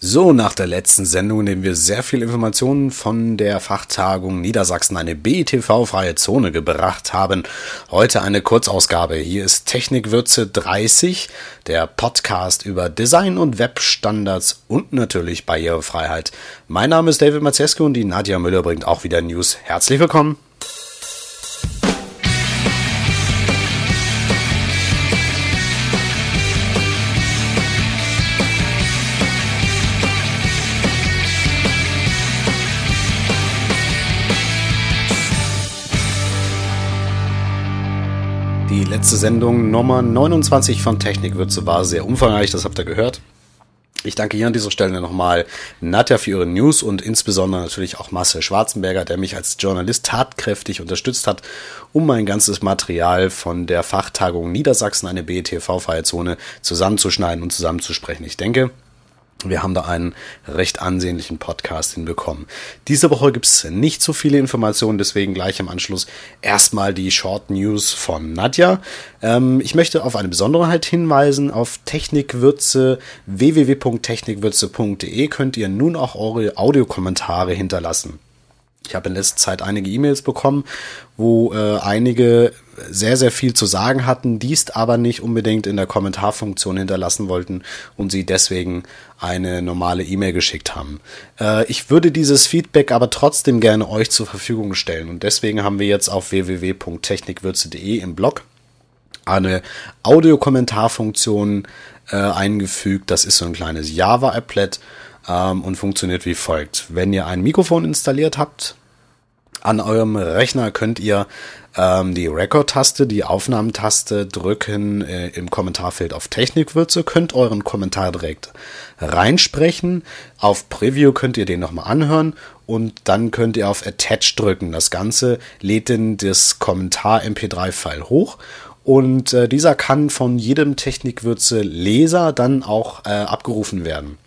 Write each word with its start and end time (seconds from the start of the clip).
So, 0.00 0.32
nach 0.32 0.54
der 0.54 0.68
letzten 0.68 1.04
Sendung 1.04 1.42
nehmen 1.42 1.64
wir 1.64 1.74
sehr 1.74 2.04
viel 2.04 2.22
Informationen 2.22 2.92
von 2.92 3.36
der 3.36 3.58
Fachtagung 3.58 4.40
Niedersachsen 4.40 4.96
eine 4.96 5.16
BTV-freie 5.16 6.14
Zone 6.14 6.52
gebracht 6.52 7.12
haben. 7.12 7.42
Heute 7.90 8.22
eine 8.22 8.40
Kurzausgabe. 8.40 9.16
Hier 9.16 9.44
ist 9.44 9.66
Technikwürze 9.66 10.46
30, 10.46 11.28
der 11.66 11.88
Podcast 11.88 12.64
über 12.64 12.88
Design 12.88 13.38
und 13.38 13.58
Webstandards 13.58 14.62
und 14.68 14.92
natürlich 14.92 15.46
Barrierefreiheit. 15.46 16.30
Mein 16.68 16.90
Name 16.90 17.10
ist 17.10 17.20
David 17.20 17.42
Mazescu 17.42 17.84
und 17.84 17.94
die 17.94 18.04
Nadja 18.04 18.38
Müller 18.38 18.62
bringt 18.62 18.86
auch 18.86 19.02
wieder 19.02 19.20
News. 19.20 19.58
Herzlich 19.64 19.98
willkommen. 19.98 20.38
Letzte 38.98 39.16
Sendung 39.16 39.70
Nummer 39.70 40.02
29 40.02 40.82
von 40.82 40.98
Technikwürze 40.98 41.64
war 41.66 41.84
sehr 41.84 42.04
umfangreich, 42.04 42.50
das 42.50 42.64
habt 42.64 42.80
ihr 42.80 42.84
gehört. 42.84 43.20
Ich 44.02 44.16
danke 44.16 44.36
hier 44.36 44.48
an 44.48 44.52
dieser 44.52 44.72
Stelle 44.72 45.00
nochmal 45.00 45.46
Nadja 45.80 46.18
für 46.18 46.30
ihre 46.30 46.46
News 46.46 46.82
und 46.82 47.00
insbesondere 47.00 47.62
natürlich 47.62 48.00
auch 48.00 48.10
Marcel 48.10 48.42
Schwarzenberger, 48.42 49.04
der 49.04 49.16
mich 49.16 49.36
als 49.36 49.56
Journalist 49.60 50.06
tatkräftig 50.06 50.80
unterstützt 50.80 51.28
hat, 51.28 51.42
um 51.92 52.06
mein 52.06 52.26
ganzes 52.26 52.60
Material 52.60 53.30
von 53.30 53.68
der 53.68 53.84
Fachtagung 53.84 54.50
Niedersachsen, 54.50 55.06
eine 55.06 55.22
BETV-freie 55.22 56.02
Zone, 56.02 56.36
zusammenzuschneiden 56.62 57.44
und 57.44 57.52
zusammenzusprechen. 57.52 58.26
Ich 58.26 58.36
denke, 58.36 58.72
wir 59.44 59.62
haben 59.62 59.74
da 59.74 59.82
einen 59.82 60.16
recht 60.48 60.82
ansehnlichen 60.82 61.38
Podcast 61.38 61.94
hinbekommen. 61.94 62.46
Diese 62.88 63.08
Woche 63.10 63.30
gibt's 63.32 63.62
nicht 63.64 64.02
so 64.02 64.12
viele 64.12 64.38
Informationen, 64.38 64.98
deswegen 64.98 65.32
gleich 65.32 65.60
im 65.60 65.68
Anschluss 65.68 66.08
erstmal 66.42 66.92
die 66.92 67.12
Short 67.12 67.48
News 67.50 67.92
von 67.92 68.32
Nadja. 68.32 68.80
Ähm, 69.22 69.60
ich 69.60 69.76
möchte 69.76 70.02
auf 70.04 70.16
eine 70.16 70.28
Besonderheit 70.28 70.84
hinweisen. 70.84 71.52
Auf 71.52 71.78
Technikwürze 71.84 72.98
www.technikwürze.de 73.26 75.28
könnt 75.28 75.56
ihr 75.56 75.68
nun 75.68 75.94
auch 75.94 76.16
eure 76.16 76.56
Audiokommentare 76.56 77.52
hinterlassen. 77.52 78.18
Ich 78.86 78.94
habe 78.94 79.08
in 79.08 79.14
letzter 79.14 79.36
Zeit 79.36 79.62
einige 79.62 79.90
E-Mails 79.90 80.22
bekommen, 80.22 80.64
wo 81.16 81.52
äh, 81.52 81.78
einige 81.78 82.52
sehr, 82.90 83.16
sehr 83.16 83.30
viel 83.30 83.54
zu 83.54 83.66
sagen 83.66 84.06
hatten, 84.06 84.38
dies 84.38 84.70
aber 84.70 84.96
nicht 84.96 85.20
unbedingt 85.20 85.66
in 85.66 85.76
der 85.76 85.86
Kommentarfunktion 85.86 86.76
hinterlassen 86.78 87.28
wollten 87.28 87.62
und 87.96 88.10
sie 88.12 88.24
deswegen 88.24 88.84
eine 89.18 89.62
normale 89.62 90.04
E-Mail 90.04 90.32
geschickt 90.32 90.74
haben. 90.76 91.00
Äh, 91.40 91.66
ich 91.66 91.90
würde 91.90 92.10
dieses 92.10 92.46
Feedback 92.46 92.92
aber 92.92 93.10
trotzdem 93.10 93.60
gerne 93.60 93.88
euch 93.88 94.10
zur 94.10 94.26
Verfügung 94.26 94.74
stellen 94.74 95.08
und 95.10 95.22
deswegen 95.22 95.62
haben 95.62 95.78
wir 95.78 95.86
jetzt 95.86 96.08
auf 96.08 96.30
www.technikwürze.de 96.30 97.98
im 97.98 98.14
Blog 98.14 98.42
eine 99.24 99.62
Audiokommentarfunktion 100.02 101.68
äh, 102.10 102.16
eingefügt. 102.16 103.10
Das 103.10 103.24
ist 103.24 103.36
so 103.36 103.44
ein 103.44 103.52
kleines 103.52 103.94
Java-Applet 103.94 104.80
ähm, 105.28 105.62
und 105.62 105.76
funktioniert 105.76 106.26
wie 106.26 106.34
folgt. 106.34 106.86
Wenn 106.88 107.12
ihr 107.12 107.26
ein 107.26 107.42
Mikrofon 107.42 107.84
installiert 107.84 108.38
habt, 108.38 108.76
an 109.60 109.80
eurem 109.80 110.16
Rechner 110.16 110.70
könnt 110.70 111.00
ihr 111.00 111.26
ähm, 111.76 112.14
die 112.14 112.28
Record-Taste, 112.28 113.06
die 113.06 113.24
Aufnahmentaste 113.24 114.26
drücken 114.26 115.02
äh, 115.02 115.28
im 115.28 115.50
Kommentarfeld 115.50 116.12
auf 116.12 116.28
Technikwürze, 116.28 117.02
könnt 117.02 117.34
euren 117.34 117.64
Kommentar 117.64 118.12
direkt 118.12 118.52
reinsprechen. 119.00 120.04
Auf 120.38 120.68
Preview 120.68 121.12
könnt 121.12 121.36
ihr 121.36 121.44
den 121.44 121.60
nochmal 121.60 121.90
anhören 121.90 122.34
und 122.66 123.02
dann 123.04 123.30
könnt 123.30 123.56
ihr 123.56 123.68
auf 123.68 123.86
Attach 123.86 124.34
drücken. 124.36 124.72
Das 124.72 124.90
Ganze 124.90 125.38
lädt 125.60 125.90
dann 125.90 126.16
das 126.16 126.60
Kommentar-MP3-File 126.60 128.04
hoch 128.04 128.38
und 128.84 129.32
äh, 129.32 129.48
dieser 129.48 129.74
kann 129.74 130.08
von 130.08 130.38
jedem 130.38 130.76
Technikwürze-Leser 130.76 132.32
dann 132.32 132.62
auch 132.62 133.04
äh, 133.04 133.10
abgerufen 133.10 133.84
werden. 133.84 134.18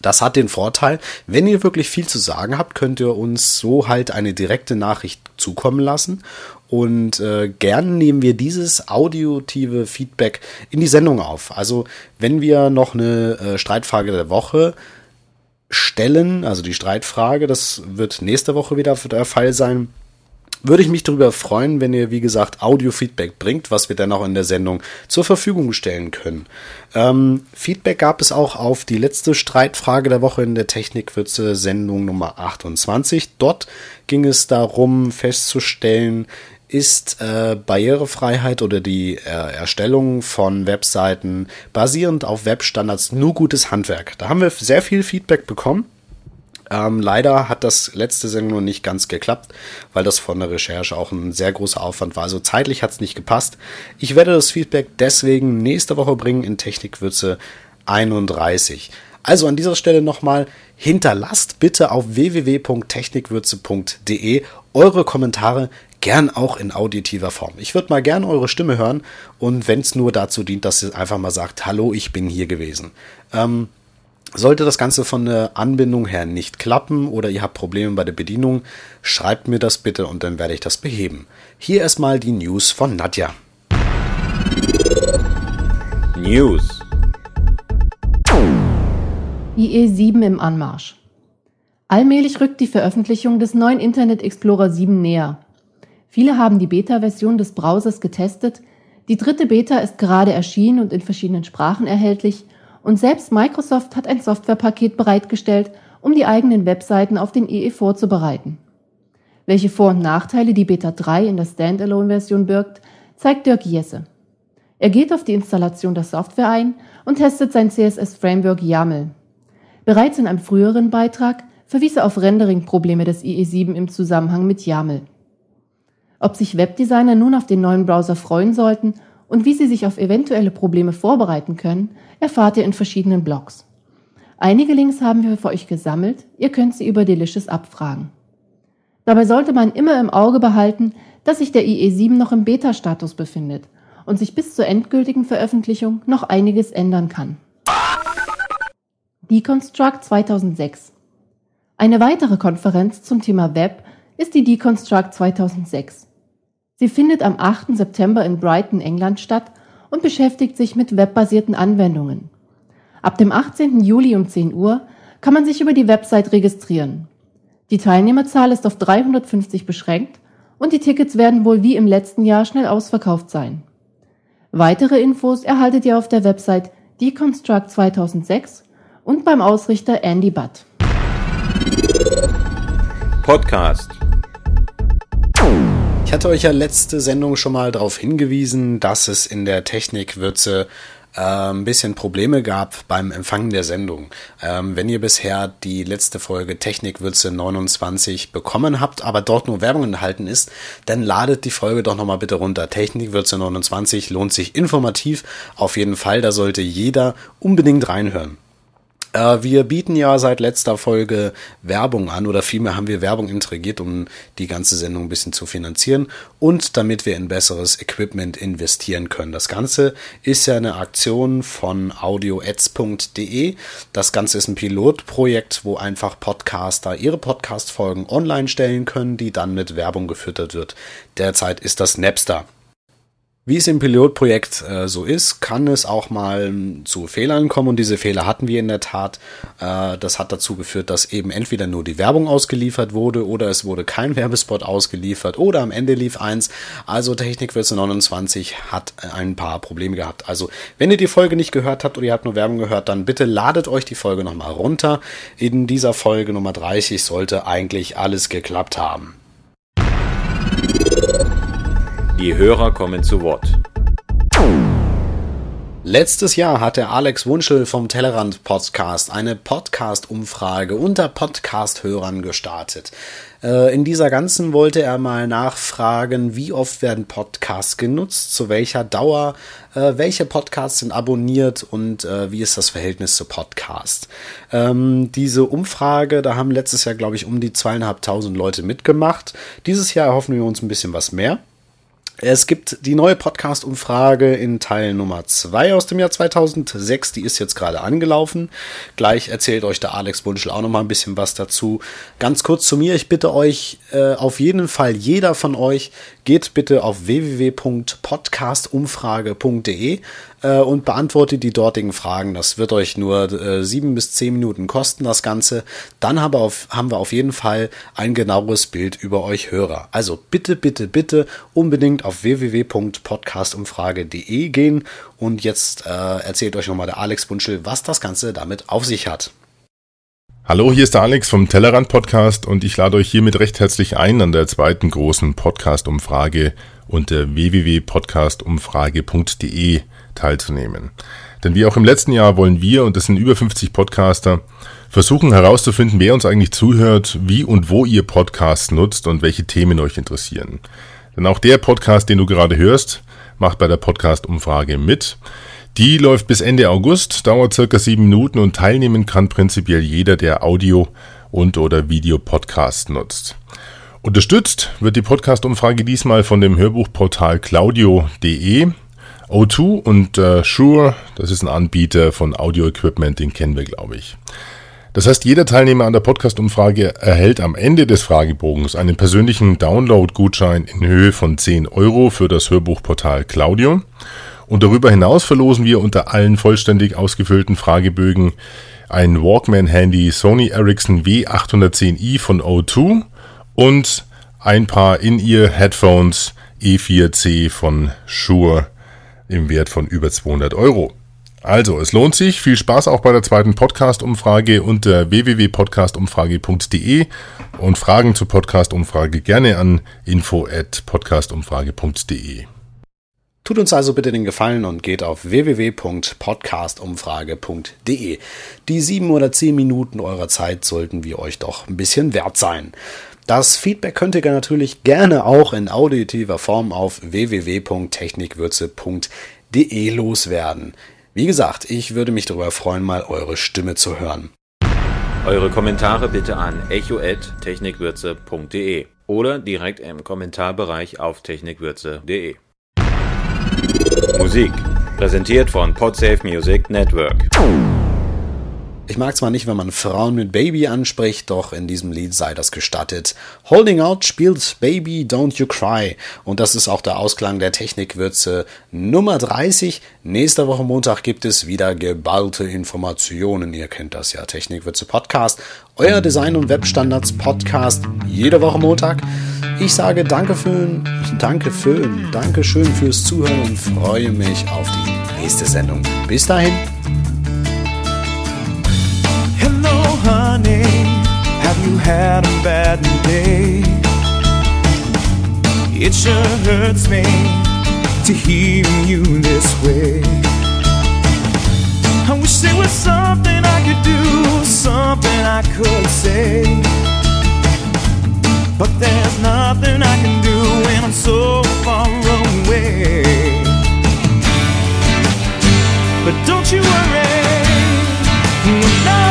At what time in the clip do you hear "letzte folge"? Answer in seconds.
195.84-196.58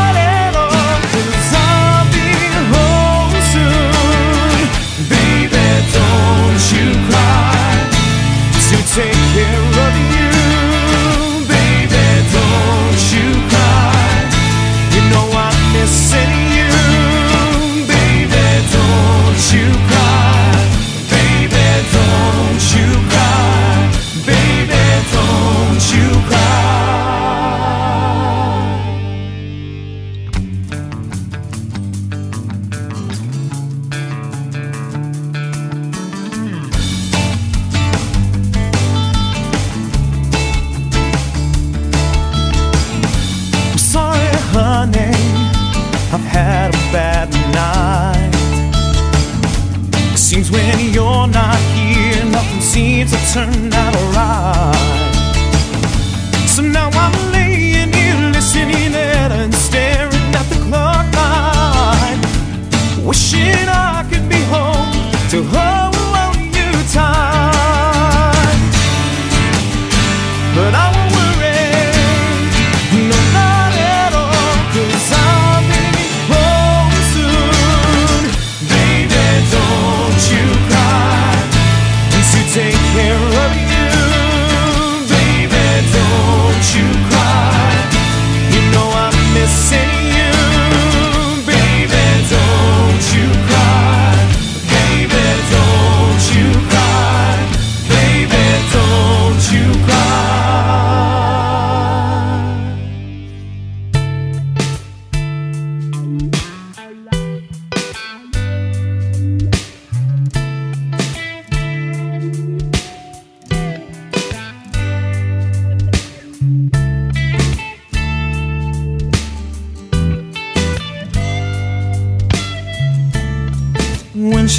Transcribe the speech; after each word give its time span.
When 50.69 50.93
you're 50.93 51.27
not 51.27 51.57
here, 51.73 52.23
nothing 52.25 52.61
seems 52.61 53.09
to 53.09 53.17
turn 53.33 53.73
out 53.73 53.95
alright. 53.95 55.15
So 56.47 56.61
now 56.61 56.89
I'm 56.93 57.31
laying 57.31 57.91
here 57.91 58.31
listening 58.31 58.93
at 58.93 59.31
and 59.31 59.51
staring 59.51 60.29
at 60.39 60.45
the 60.51 60.59
clock 60.67 61.07
line, 61.15 62.21
wishing 63.03 63.67
I 63.67 64.05
could 64.11 64.29
be 64.29 64.41
home 64.53 64.93
to 65.31 65.43
hold 65.43 65.88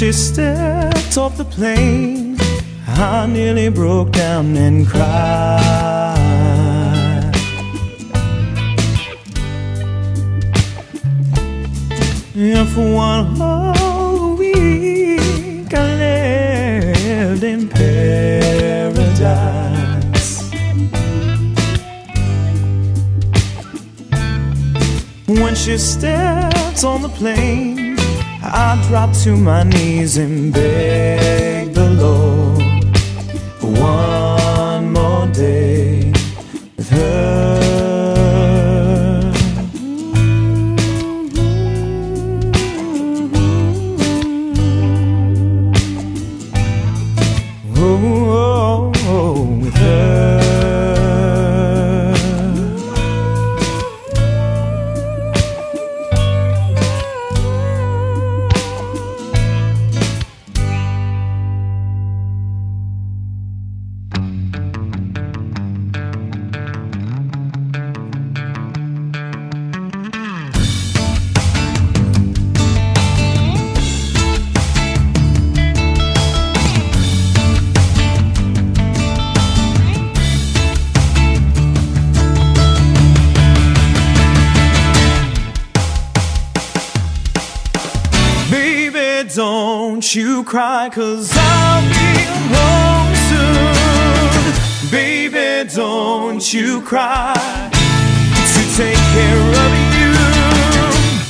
she 0.01 0.11
stepped 0.11 1.15
off 1.15 1.37
the 1.37 1.45
plane, 1.45 2.35
I 2.87 3.27
nearly 3.27 3.69
broke 3.69 4.09
down 4.13 4.57
and 4.57 4.87
cried. 4.87 5.61
And 12.33 12.67
for 12.69 12.95
one 12.95 13.35
whole 13.35 14.37
week, 14.37 15.71
I 15.71 15.95
lived 16.03 17.43
in 17.43 17.69
paradise. 17.69 18.41
When 25.27 25.53
she 25.53 25.77
stepped 25.77 26.83
on 26.83 27.03
the 27.03 27.09
plane, 27.09 27.80
I 28.53 28.85
dropped 28.89 29.23
to 29.23 29.37
my 29.37 29.63
knees 29.63 30.17
and 30.17 30.51
begged 30.51 31.50
cry, 90.51 90.89
cause 90.89 91.31
I'll 91.33 91.81
be 91.87 92.25
home 92.51 93.15
soon. 93.29 94.91
Baby, 94.91 95.69
don't 95.73 96.53
you 96.53 96.81
cry 96.81 97.33
to 98.53 98.61
take 98.75 99.03
care 99.15 99.45
of 99.63 99.71
you. 99.97 100.11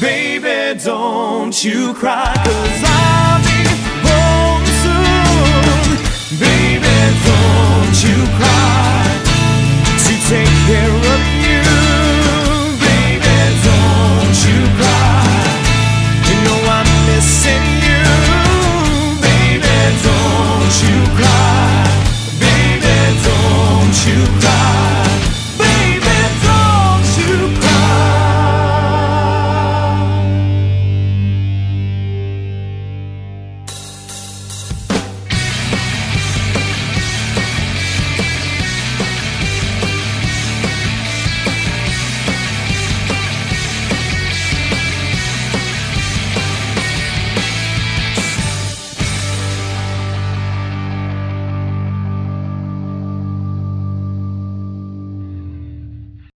Baby, 0.02 0.80
don't 0.84 1.64
you 1.64 1.94
cry, 1.94 2.34
cause 2.44 2.91